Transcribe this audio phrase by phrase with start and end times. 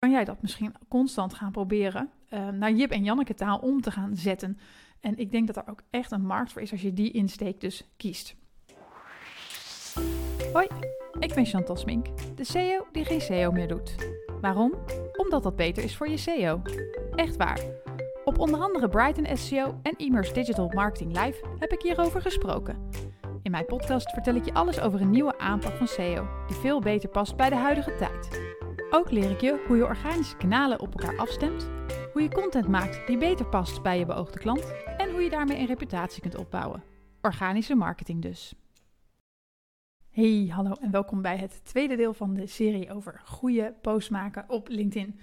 [0.00, 3.90] kan jij dat misschien constant gaan proberen uh, naar Jip en Janneke taal om te
[3.90, 4.58] gaan zetten.
[5.00, 7.60] En ik denk dat er ook echt een markt voor is als je die insteek
[7.60, 8.36] dus kiest.
[10.52, 10.66] Hoi,
[11.18, 13.94] ik ben Chantal Smink, de CEO die geen SEO meer doet.
[14.40, 14.74] Waarom?
[15.16, 16.62] Omdat dat beter is voor je SEO.
[17.14, 17.60] Echt waar.
[18.24, 22.88] Op onder andere Brighton SEO en Immers Digital Marketing Live heb ik hierover gesproken.
[23.42, 26.80] In mijn podcast vertel ik je alles over een nieuwe aanpak van SEO die veel
[26.80, 28.28] beter past bij de huidige tijd.
[28.92, 31.70] Ook leer ik je hoe je organische kanalen op elkaar afstemt,
[32.12, 35.58] hoe je content maakt die beter past bij je beoogde klant en hoe je daarmee
[35.58, 36.82] een reputatie kunt opbouwen.
[37.22, 38.54] Organische marketing dus.
[40.10, 44.44] Hey, hallo en welkom bij het tweede deel van de serie over goede posts maken
[44.48, 45.20] op LinkedIn.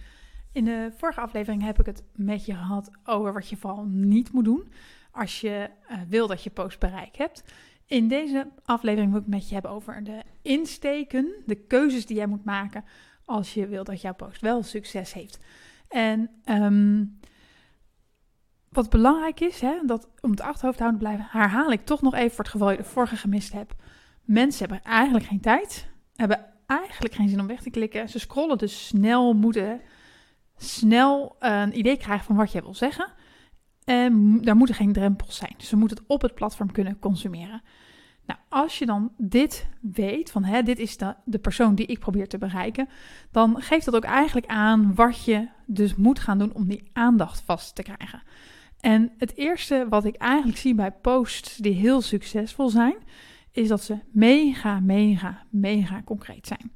[0.51, 4.31] In de vorige aflevering heb ik het met je gehad over wat je vooral niet
[4.31, 4.71] moet doen
[5.11, 7.43] als je uh, wil dat je post bereik hebt.
[7.85, 12.15] In deze aflevering wil ik het met je hebben over de insteken, de keuzes die
[12.15, 12.83] jij moet maken
[13.27, 15.39] als je wil dat jouw post wel succes heeft.
[15.87, 17.05] En ehm,
[18.69, 22.13] wat belangrijk is, hè, dat om het achterhoofd te houden blijven, herhaal ik toch nog
[22.13, 23.75] even voor het geval je de vorige gemist hebt.
[24.23, 28.09] Mensen hebben eigenlijk geen tijd, hebben eigenlijk geen zin om weg te klikken.
[28.09, 29.81] Ze scrollen dus snel, moeten
[30.57, 33.13] snel een idee krijgen van wat jij wil zeggen.
[33.83, 35.55] En daar moeten geen drempels zijn.
[35.57, 37.61] Ze moeten het op het platform kunnen consumeren.
[38.27, 41.99] Nou, als je dan dit weet, van hè, dit is de, de persoon die ik
[41.99, 42.89] probeer te bereiken,
[43.31, 47.41] dan geeft dat ook eigenlijk aan wat je dus moet gaan doen om die aandacht
[47.45, 48.21] vast te krijgen.
[48.79, 52.95] En het eerste wat ik eigenlijk zie bij posts die heel succesvol zijn,
[53.51, 56.71] is dat ze mega, mega, mega concreet zijn.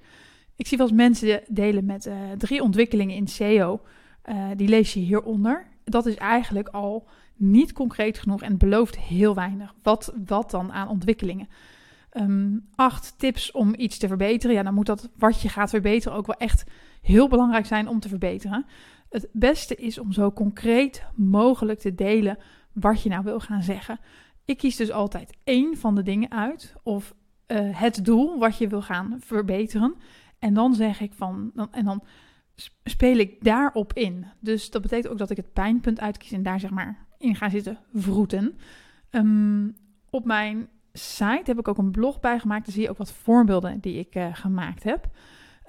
[0.55, 3.81] Ik zie wel eens mensen delen met uh, drie ontwikkelingen in SEO.
[4.25, 5.67] Uh, die lees je hieronder.
[5.83, 7.07] Dat is eigenlijk al
[7.41, 9.73] niet concreet genoeg en belooft heel weinig.
[9.83, 11.47] Wat, wat dan aan ontwikkelingen?
[12.13, 14.55] Um, acht tips om iets te verbeteren.
[14.55, 16.63] Ja, dan moet dat wat je gaat verbeteren ook wel echt
[17.01, 18.65] heel belangrijk zijn om te verbeteren.
[19.09, 22.37] Het beste is om zo concreet mogelijk te delen
[22.73, 23.99] wat je nou wil gaan zeggen.
[24.45, 27.13] Ik kies dus altijd één van de dingen uit of
[27.47, 29.95] uh, het doel wat je wil gaan verbeteren.
[30.39, 32.03] En dan zeg ik van, dan, en dan
[32.83, 34.25] speel ik daarop in.
[34.39, 37.49] Dus dat betekent ook dat ik het pijnpunt uitkies en daar zeg maar in ga
[37.49, 38.57] zitten vroeten.
[39.11, 39.75] Um,
[40.09, 42.65] op mijn site heb ik ook een blog bij gemaakt.
[42.65, 45.09] Daar zie je ook wat voorbeelden die ik uh, gemaakt heb.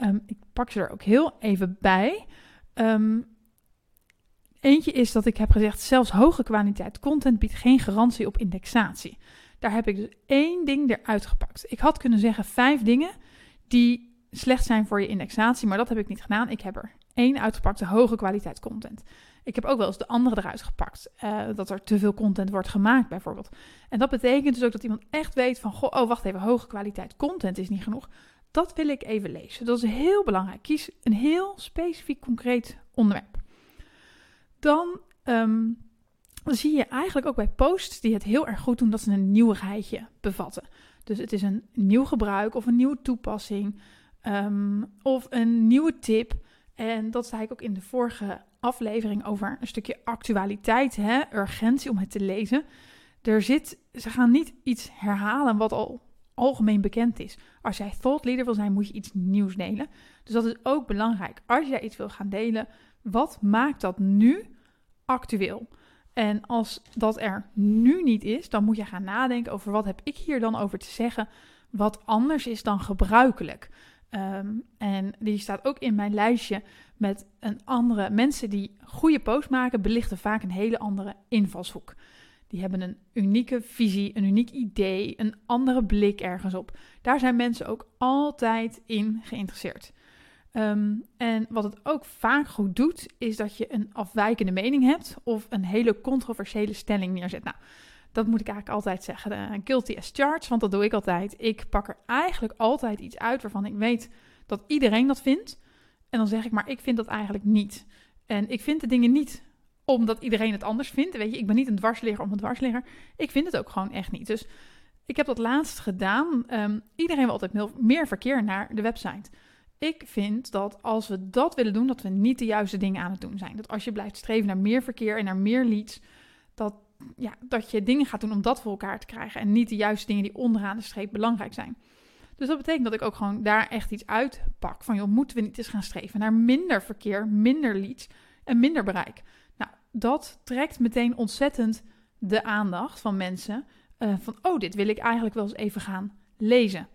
[0.00, 2.26] Um, ik pak ze er ook heel even bij.
[2.74, 3.26] Um,
[4.60, 9.19] eentje is dat ik heb gezegd: zelfs hoge kwaliteit content biedt geen garantie op indexatie.
[9.58, 11.64] Daar heb ik dus één ding eruit gepakt.
[11.69, 13.10] Ik had kunnen zeggen vijf dingen
[13.69, 16.48] die slecht zijn voor je indexatie, maar dat heb ik niet gedaan.
[16.48, 19.02] Ik heb er één uitgepakt, de hoge kwaliteit content.
[19.44, 21.10] Ik heb ook wel eens de andere eruit gepakt.
[21.25, 23.48] Uh, dat er te veel content wordt gemaakt, bijvoorbeeld.
[23.88, 27.16] En dat betekent dus ook dat iemand echt weet van: oh, wacht even, hoge kwaliteit
[27.16, 28.08] content is niet genoeg.
[28.50, 29.66] Dat wil ik even lezen.
[29.66, 30.62] Dat is heel belangrijk.
[30.62, 33.36] Kies een heel specifiek, concreet onderwerp.
[34.58, 35.78] Dan um,
[36.44, 39.31] zie je eigenlijk ook bij posts die het heel erg goed doen dat ze een
[39.31, 40.62] nieuwigheidje bevatten.
[41.04, 43.81] Dus het is een nieuw gebruik of een nieuwe toepassing
[44.22, 46.32] um, of een nieuwe tip.
[46.75, 51.91] En dat zei ik ook in de vorige aflevering over een stukje actualiteit, hè, urgentie
[51.91, 52.65] om het te lezen.
[53.23, 56.03] Er zit, ze gaan niet iets herhalen wat al
[56.34, 57.39] algemeen bekend is.
[57.62, 59.87] Als jij thought leader wil zijn, moet je iets nieuws delen.
[60.25, 61.41] Dus dat is ook belangrijk.
[61.47, 62.69] Als jij iets wil gaan delen,
[63.03, 64.56] wat maakt dat nu
[65.05, 65.69] actueel?
[66.12, 70.00] En als dat er nu niet is, dan moet je gaan nadenken over wat heb
[70.05, 71.29] ik hier dan over te zeggen,
[71.71, 73.71] wat anders is dan gebruikelijk.
[74.15, 76.62] Um, en die staat ook in mijn lijstje
[76.97, 78.11] met een andere.
[78.11, 81.95] Mensen die goede posts maken, belichten vaak een hele andere invalshoek.
[82.49, 86.78] Die hebben een unieke visie, een uniek idee, een andere blik ergens op.
[87.03, 89.93] Daar zijn mensen ook altijd in geïnteresseerd.
[90.53, 95.17] Um, en wat het ook vaak goed doet, is dat je een afwijkende mening hebt
[95.23, 97.44] of een hele controversiële stelling neerzet.
[97.44, 97.56] Nou,
[98.12, 99.33] dat moet ik eigenlijk altijd zeggen.
[99.33, 101.34] Uh, guilty as charged, want dat doe ik altijd.
[101.39, 104.11] Ik pak er eigenlijk altijd iets uit waarvan ik weet
[104.47, 105.61] dat iedereen dat vindt.
[106.11, 107.87] En dan zeg ik, maar ik vind dat eigenlijk niet.
[108.27, 109.43] En ik vind de dingen niet
[109.85, 111.17] omdat iedereen het anders vindt.
[111.17, 112.85] Weet je, ik ben niet een dwarsligger om een dwarsligger.
[113.17, 114.26] Ik vind het ook gewoon echt niet.
[114.26, 114.47] Dus
[115.06, 116.44] ik heb dat laatst gedaan.
[116.49, 119.31] Um, iedereen wil altijd meer verkeer naar de website.
[119.79, 123.11] Ik vind dat als we dat willen doen, dat we niet de juiste dingen aan
[123.11, 123.56] het doen zijn.
[123.56, 126.00] Dat als je blijft streven naar meer verkeer en naar meer leads,
[126.55, 126.75] dat,
[127.16, 129.40] ja, dat je dingen gaat doen om dat voor elkaar te krijgen.
[129.40, 131.76] En niet de juiste dingen die onderaan de streep belangrijk zijn.
[132.37, 134.84] Dus dat betekent dat ik ook gewoon daar echt iets uitpak.
[134.84, 138.08] Van joh, moeten we niet eens gaan streven naar minder verkeer, minder leads
[138.44, 139.22] en minder bereik.
[139.56, 141.82] Nou, dat trekt meteen ontzettend
[142.19, 143.64] de aandacht van mensen.
[143.98, 146.88] Uh, van oh, dit wil ik eigenlijk wel eens even gaan lezen.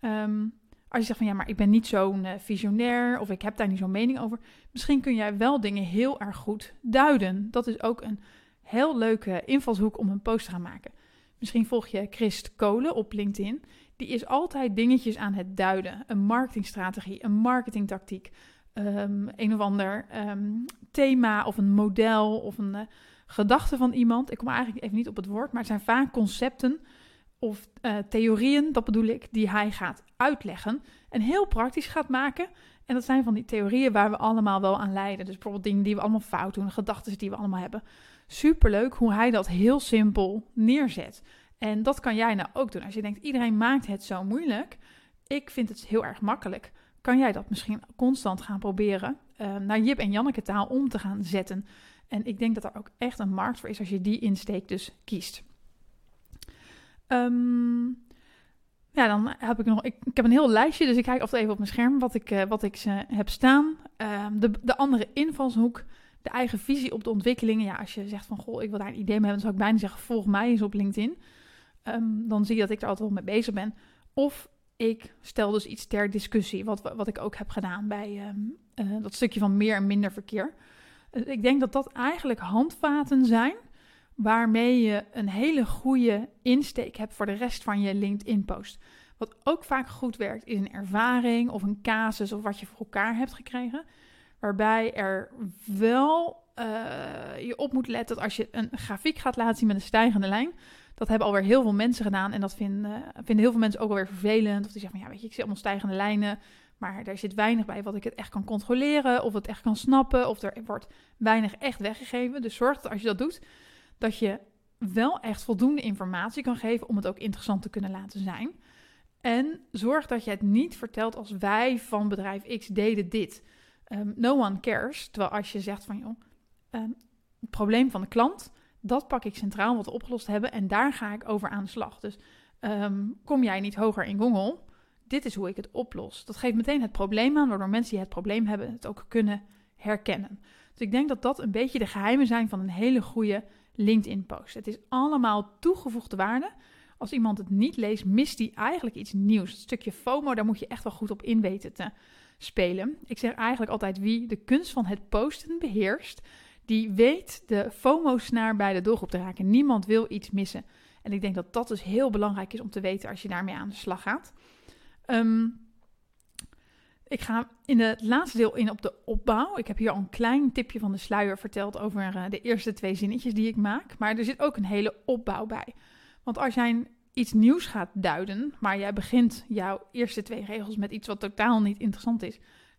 [0.00, 0.52] Um,
[0.88, 3.56] Als je zegt van ja, maar ik ben niet zo'n uh, visionair of ik heb
[3.56, 4.38] daar niet zo'n mening over.
[4.72, 7.50] Misschien kun jij wel dingen heel erg goed duiden.
[7.50, 8.20] Dat is ook een
[8.70, 10.92] heel leuke invalshoek om een post te gaan maken.
[11.38, 13.62] Misschien volg je Christ Kolen op LinkedIn.
[13.96, 16.04] Die is altijd dingetjes aan het duiden.
[16.06, 18.30] Een marketingstrategie, een marketingtactiek,
[18.74, 20.52] um, een of ander ehm,
[20.90, 22.80] thema of een model of een uh,
[23.26, 24.30] gedachte van iemand.
[24.30, 26.80] Ik kom eigenlijk even niet op het woord, maar het zijn vaak concepten
[27.38, 32.48] of uh, theorieën, dat bedoel ik, die hij gaat uitleggen en heel praktisch gaat maken.
[32.86, 35.24] En dat zijn van die theorieën waar we allemaal wel aan leiden.
[35.24, 37.82] Dus bijvoorbeeld dingen die we allemaal fout doen, gedachten die we allemaal hebben.
[38.32, 41.22] Superleuk hoe hij dat heel simpel neerzet.
[41.58, 42.82] En dat kan jij nou ook doen.
[42.82, 44.78] Als je denkt, iedereen maakt het zo moeilijk.
[45.26, 46.72] Ik vind het heel erg makkelijk.
[47.00, 50.98] Kan jij dat misschien constant gaan proberen uh, naar Jip en Janneke taal om te
[50.98, 51.66] gaan zetten?
[52.08, 54.68] En ik denk dat er ook echt een markt voor is als je die insteek
[54.68, 55.42] dus kiest.
[57.08, 58.04] Um,
[58.92, 59.82] ja, dan heb ik nog.
[59.82, 62.30] Ik, heb een heel lijstje, dus ik kijk altijd even op mijn scherm wat ik,
[62.30, 63.76] uh, wat ik uh, heb staan.
[63.96, 65.84] Um, de, de andere invalshoek,
[66.22, 67.64] de eigen visie op de ontwikkelingen.
[67.64, 69.52] Ja, als je zegt van goh, ik wil daar een idee mee hebben, dan zou
[69.52, 71.18] ik bijna zeggen: volg mij eens op LinkedIn.
[71.84, 73.74] Um, dan zie je dat ik er altijd wel mee bezig ben.
[74.14, 78.34] Of ik stel dus iets ter discussie, wat, wat ik ook heb gedaan bij
[78.74, 80.54] uh, dat stukje van meer en minder verkeer.
[81.12, 83.54] Uh, ik denk dat dat eigenlijk handvaten zijn
[84.14, 88.78] waarmee je een hele goede insteek hebt voor de rest van je LinkedIn-post.
[89.16, 92.78] Wat ook vaak goed werkt, is een ervaring of een casus of wat je voor
[92.78, 93.84] elkaar hebt gekregen.
[94.40, 95.30] Waarbij er
[95.64, 99.76] wel uh, je op moet letten dat als je een grafiek gaat laten zien met
[99.76, 100.52] een stijgende lijn.
[100.94, 103.88] Dat hebben alweer heel veel mensen gedaan en dat vinden, vinden heel veel mensen ook
[103.88, 104.66] alweer vervelend.
[104.66, 106.38] Of die zeggen van ja, weet je, ik zie allemaal stijgende lijnen.
[106.78, 109.76] Maar daar zit weinig bij wat ik het echt kan controleren of het echt kan
[109.76, 110.28] snappen.
[110.28, 112.42] Of er wordt weinig echt weggegeven.
[112.42, 113.40] Dus zorg dat als je dat doet,
[113.98, 114.40] dat je
[114.78, 118.50] wel echt voldoende informatie kan geven om het ook interessant te kunnen laten zijn.
[119.20, 123.42] En zorg dat je het niet vertelt als wij van bedrijf X deden dit.
[123.92, 125.08] Um, no one cares.
[125.08, 126.20] Terwijl als je zegt van joh,
[126.70, 126.96] um,
[127.40, 130.92] het probleem van de klant, dat pak ik centraal wat we opgelost hebben en daar
[130.92, 132.00] ga ik over aan de slag.
[132.00, 132.18] Dus
[132.60, 134.58] um, kom jij niet hoger in Google?
[135.06, 136.24] Dit is hoe ik het oplos.
[136.24, 139.42] Dat geeft meteen het probleem aan, waardoor mensen die het probleem hebben het ook kunnen
[139.76, 140.40] herkennen.
[140.72, 143.44] Dus ik denk dat dat een beetje de geheimen zijn van een hele goede
[143.74, 144.54] LinkedIn-post.
[144.54, 146.50] Het is allemaal toegevoegde waarde.
[146.98, 149.50] Als iemand het niet leest, mist hij eigenlijk iets nieuws.
[149.50, 151.90] Het stukje FOMO, daar moet je echt wel goed op in weten te
[152.42, 152.98] spelen.
[153.04, 156.20] Ik zeg eigenlijk altijd wie de kunst van het posten beheerst,
[156.64, 159.50] die weet de FOMO-snaar bij de doelgroep te raken.
[159.50, 160.64] Niemand wil iets missen.
[161.02, 163.54] En ik denk dat dat dus heel belangrijk is om te weten als je daarmee
[163.54, 164.32] aan de slag gaat.
[165.06, 165.68] Um,
[167.06, 169.56] ik ga in het laatste deel in op de opbouw.
[169.56, 172.72] Ik heb hier al een klein tipje van de sluier verteld over uh, de eerste
[172.72, 173.98] twee zinnetjes die ik maak.
[173.98, 175.74] Maar er zit ook een hele opbouw bij.
[176.22, 176.84] Want als jij
[177.20, 181.60] iets nieuws gaat duiden, maar jij begint jouw eerste twee regels met iets wat totaal
[181.60, 182.38] niet interessant is,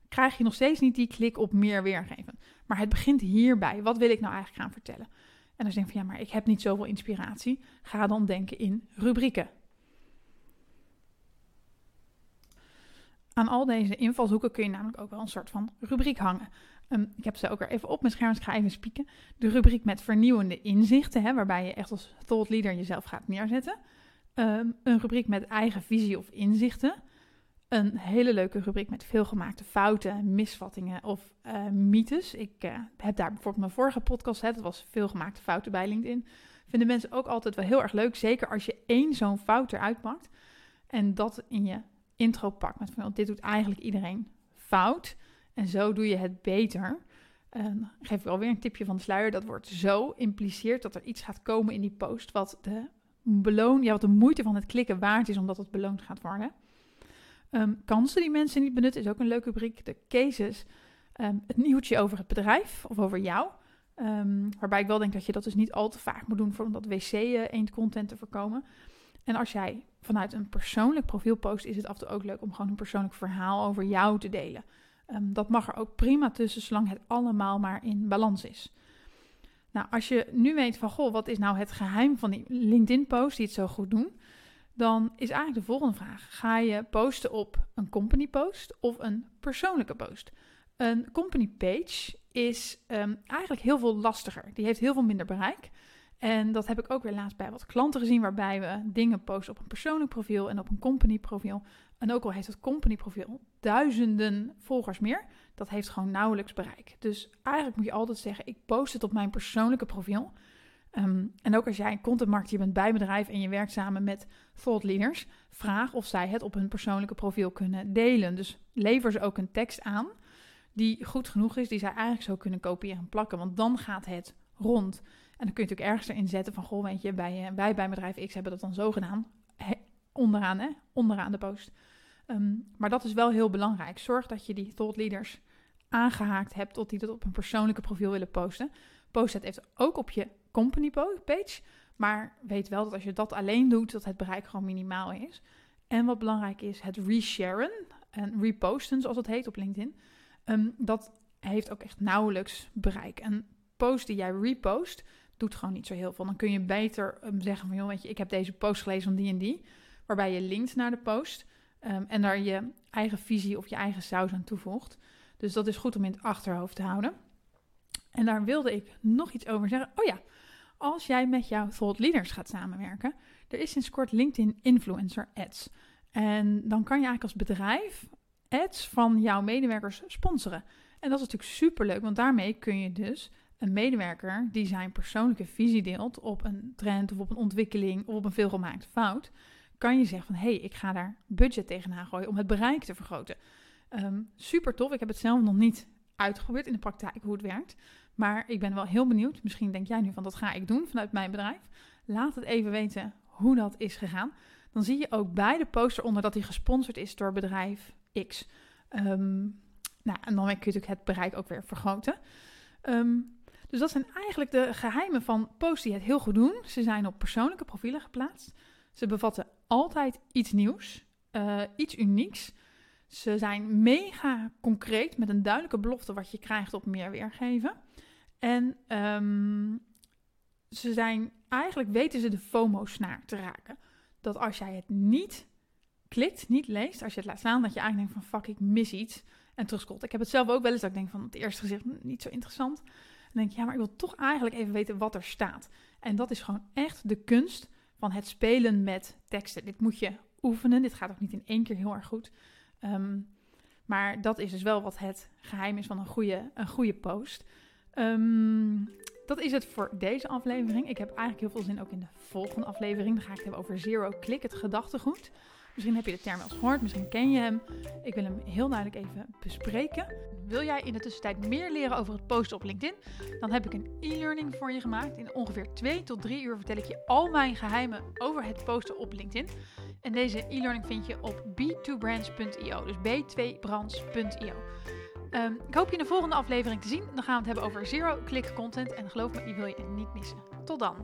[0.09, 2.39] krijg je nog steeds niet die klik op meer weergeven.
[2.65, 3.81] Maar het begint hierbij.
[3.81, 5.07] Wat wil ik nou eigenlijk gaan vertellen?
[5.55, 7.59] En dan denk je van ja, maar ik heb niet zoveel inspiratie.
[7.81, 9.49] Ga dan denken in rubrieken.
[13.33, 16.49] Aan al deze invalshoeken kun je namelijk ook wel een soort van rubriek hangen.
[16.89, 19.07] Um, ik heb ze ook weer even op mijn scherm, dus ga even spieken.
[19.37, 23.77] De rubriek met vernieuwende inzichten, hè, waarbij je echt als thought leader jezelf gaat neerzetten.
[24.35, 26.95] Um, een rubriek met eigen visie of inzichten.
[27.67, 32.33] Een hele leuke rubriek met veelgemaakte fouten, misvattingen of uh, mythes.
[32.33, 36.25] Ik uh, heb daar bijvoorbeeld mijn vorige podcast, hè, dat was veelgemaakte fouten bij LinkedIn.
[36.67, 40.01] Vinden mensen ook altijd wel heel erg leuk, zeker als je één zo'n fout eruit
[40.01, 40.29] pakt.
[40.87, 41.81] En dat in je
[42.15, 45.15] intro pak met van dit doet eigenlijk iedereen fout
[45.53, 46.99] en zo doe je het beter.
[47.57, 49.31] Um, geef ik alweer een tipje van de sluier.
[49.31, 52.87] Dat wordt zo impliceert dat er iets gaat komen in die post wat de
[53.23, 56.51] beloon, ja, wat de moeite van het klikken waard is omdat het beloond gaat worden.
[57.51, 59.85] Um, kansen die mensen niet benutten is ook een leuke rubriek.
[59.85, 60.65] De cases,
[61.21, 63.49] um, het nieuwtje over het bedrijf of over jou.
[64.59, 66.65] waarbij ik wel denk dat je dat dus niet al te vaak moet doen voor
[66.65, 68.63] om dat wc-eend-content te voorkomen.
[69.23, 72.41] En als jij vanuit een persoonlijk profiel post, is het af en toe ook leuk
[72.41, 74.63] om gewoon een persoonlijk verhaal over jou te delen.
[75.21, 78.73] Dat mag er ook prima tussen, zolang het allemaal maar in balans is.
[79.71, 83.37] Nou, als je nu weet van, goh, wat is nou het geheim van die LinkedIn-post
[83.37, 84.19] die het zo goed doen?
[84.73, 86.27] Dan is eigenlijk de volgende vraag.
[86.29, 90.31] Ga je posten op een company post of een persoonlijke post?
[90.77, 94.51] Een company page is um, eigenlijk heel veel lastiger.
[94.53, 95.69] Die heeft heel veel minder bereik.
[96.17, 99.53] En dat heb ik ook weer laatst bij wat klanten gezien, waarbij we dingen posten
[99.53, 101.63] op een persoonlijk profiel en op een company profiel.
[102.01, 106.95] En ook al heeft het company profiel duizenden volgers meer, dat heeft gewoon nauwelijks bereik.
[106.99, 110.33] Dus eigenlijk moet je altijd zeggen, ik post het op mijn persoonlijke profiel.
[110.91, 114.83] Ehm, en ook als jij contentmarketeer bent bij bedrijf en je werkt samen met thought
[114.83, 118.35] leaders, vraag of zij het op hun persoonlijke profiel kunnen delen.
[118.35, 120.07] Dus lever ze ook een tekst aan
[120.73, 124.05] die goed genoeg is, die zij eigenlijk zo kunnen kopiëren en plakken, want dan gaat
[124.05, 125.01] het rond.
[125.37, 127.75] En dan kun je natuurlijk ergens erin zetten van, goh, weet je, bij, eh, wij
[127.75, 129.27] bij bedrijf X hebben dat dan zo gedaan.
[130.13, 130.69] onderaan, hè?
[130.93, 131.71] Onderaan de post.
[132.31, 133.99] Ehm, maar dat is wel heel belangrijk.
[133.99, 135.39] Zorg dat je die thought leaders
[135.89, 138.71] aangehaakt hebt tot die dat op een persoonlijke profiel willen posten.
[139.11, 141.61] Post het even ook op je company page.
[141.95, 145.41] Maar weet wel dat als je dat alleen doet, dat het bereik gewoon minimaal is.
[145.87, 147.71] En wat belangrijk is, het resharen
[148.09, 149.95] en reposten, zoals het heet op LinkedIn.
[150.43, 153.19] Ehm, dat heeft ook echt nauwelijks bereik.
[153.19, 153.47] En
[153.77, 155.03] post die jij repost,
[155.37, 156.25] doet gewoon niet zo heel veel.
[156.25, 159.03] Dan kun je beter um, zeggen van, joh, weet je, ik heb deze post gelezen
[159.03, 159.65] van die en die.
[160.05, 161.45] Waarbij je linkt naar de post
[161.87, 164.97] um, en daar je eigen visie of je eigen saus aan toevoegt.
[165.37, 167.13] Dus dat is goed om in het achterhoofd te houden.
[168.11, 169.91] En daar wilde ik nog iets over zeggen.
[169.95, 170.21] Oh ja,
[170.77, 173.13] als jij met jouw thought leaders gaat samenwerken,
[173.47, 175.69] er is sinds kort LinkedIn Influencer Ads.
[176.11, 178.09] En dan kan je eigenlijk als bedrijf
[178.49, 180.63] ads van jouw medewerkers sponsoren.
[180.99, 185.45] En dat is natuurlijk superleuk, want daarmee kun je dus een medewerker die zijn persoonlijke
[185.45, 189.31] visie deelt op een trend of op een ontwikkeling of op een veelgemaakte fout,
[189.81, 192.83] kan je zeggen van hé, hey, ik ga daar budget tegenaan gooien om het bereik
[192.83, 193.35] te vergroten.
[193.89, 194.91] Um, super tof.
[194.91, 197.75] Ik heb het zelf nog niet uitgeprobeerd in de praktijk hoe het werkt.
[198.15, 199.43] Maar ik ben wel heel benieuwd.
[199.43, 201.69] Misschien denk jij nu van dat ga ik doen vanuit mijn bedrijf.
[202.05, 204.31] Laat het even weten hoe dat is gegaan.
[204.71, 207.93] Dan zie je ook bij de poster onder dat hij gesponsord is door bedrijf
[208.27, 208.49] X.
[208.89, 209.61] Um,
[210.03, 212.15] nou, en dan kun je natuurlijk het bereik ook weer vergroten.
[212.83, 216.63] Um, dus dat zijn eigenlijk de geheimen van posts die het heel goed doen.
[216.65, 218.53] Ze zijn op persoonlijke profielen geplaatst.
[218.93, 222.53] Ze bevatten altijd iets nieuws, uh, iets unieks.
[223.07, 227.73] Ze zijn mega concreet met een duidelijke belofte wat je krijgt op meer weergeven.
[228.39, 229.85] En um,
[230.69, 233.77] ze zijn eigenlijk weten ze de FOMO-snaar te raken.
[234.21, 235.47] Dat als jij het niet
[236.07, 238.59] klikt, niet leest, als je het laat staan, dat je eigenlijk denkt van fuck, ik
[238.59, 239.23] mis iets
[239.55, 240.03] en terugscrollt.
[240.03, 241.97] Ik heb het zelf ook wel eens dat ik denk van het eerste gezicht hm,
[242.01, 242.77] niet zo interessant.
[242.83, 242.93] Dan
[243.33, 245.69] denk ik, ja, maar ik wil toch eigenlijk even weten wat er staat.
[245.99, 247.69] En dat is gewoon echt de kunst
[248.01, 249.65] van het spelen met teksten.
[249.65, 250.81] Dit moet je oefenen.
[250.81, 252.31] Dit gaat ook niet in één keer heel erg goed.
[252.79, 253.29] Um,
[253.85, 257.43] maar dat is dus wel wat het geheim is van een goede, een goede post.
[257.95, 258.89] Um,
[259.25, 260.89] dat is het voor deze aflevering.
[260.89, 263.15] Ik heb eigenlijk heel veel zin ook in de volgende aflevering.
[263.15, 265.31] Dan ga ik het hebben over Zero Click, het gedachtegoed.
[265.75, 267.61] Misschien heb je de term wel eens gehoord, misschien ken je hem.
[268.03, 270.07] Ik wil hem heel duidelijk even bespreken.
[270.45, 272.95] Wil jij in de tussentijd meer leren over het posten op LinkedIn?
[273.39, 275.17] Dan heb ik een e-learning voor je gemaakt.
[275.17, 278.97] In ongeveer 2 tot 3 uur vertel ik je al mijn geheimen over het posten
[278.97, 279.49] op LinkedIn.
[280.01, 284.53] En deze e-learning vind je op b2brands.io, dus b2brands.io.
[285.31, 287.03] Um, ik hoop je in de volgende aflevering te zien.
[287.15, 288.93] Dan gaan we het hebben over zero-click content.
[288.93, 290.37] En geloof me, die wil je niet missen.
[290.65, 290.95] Tot dan!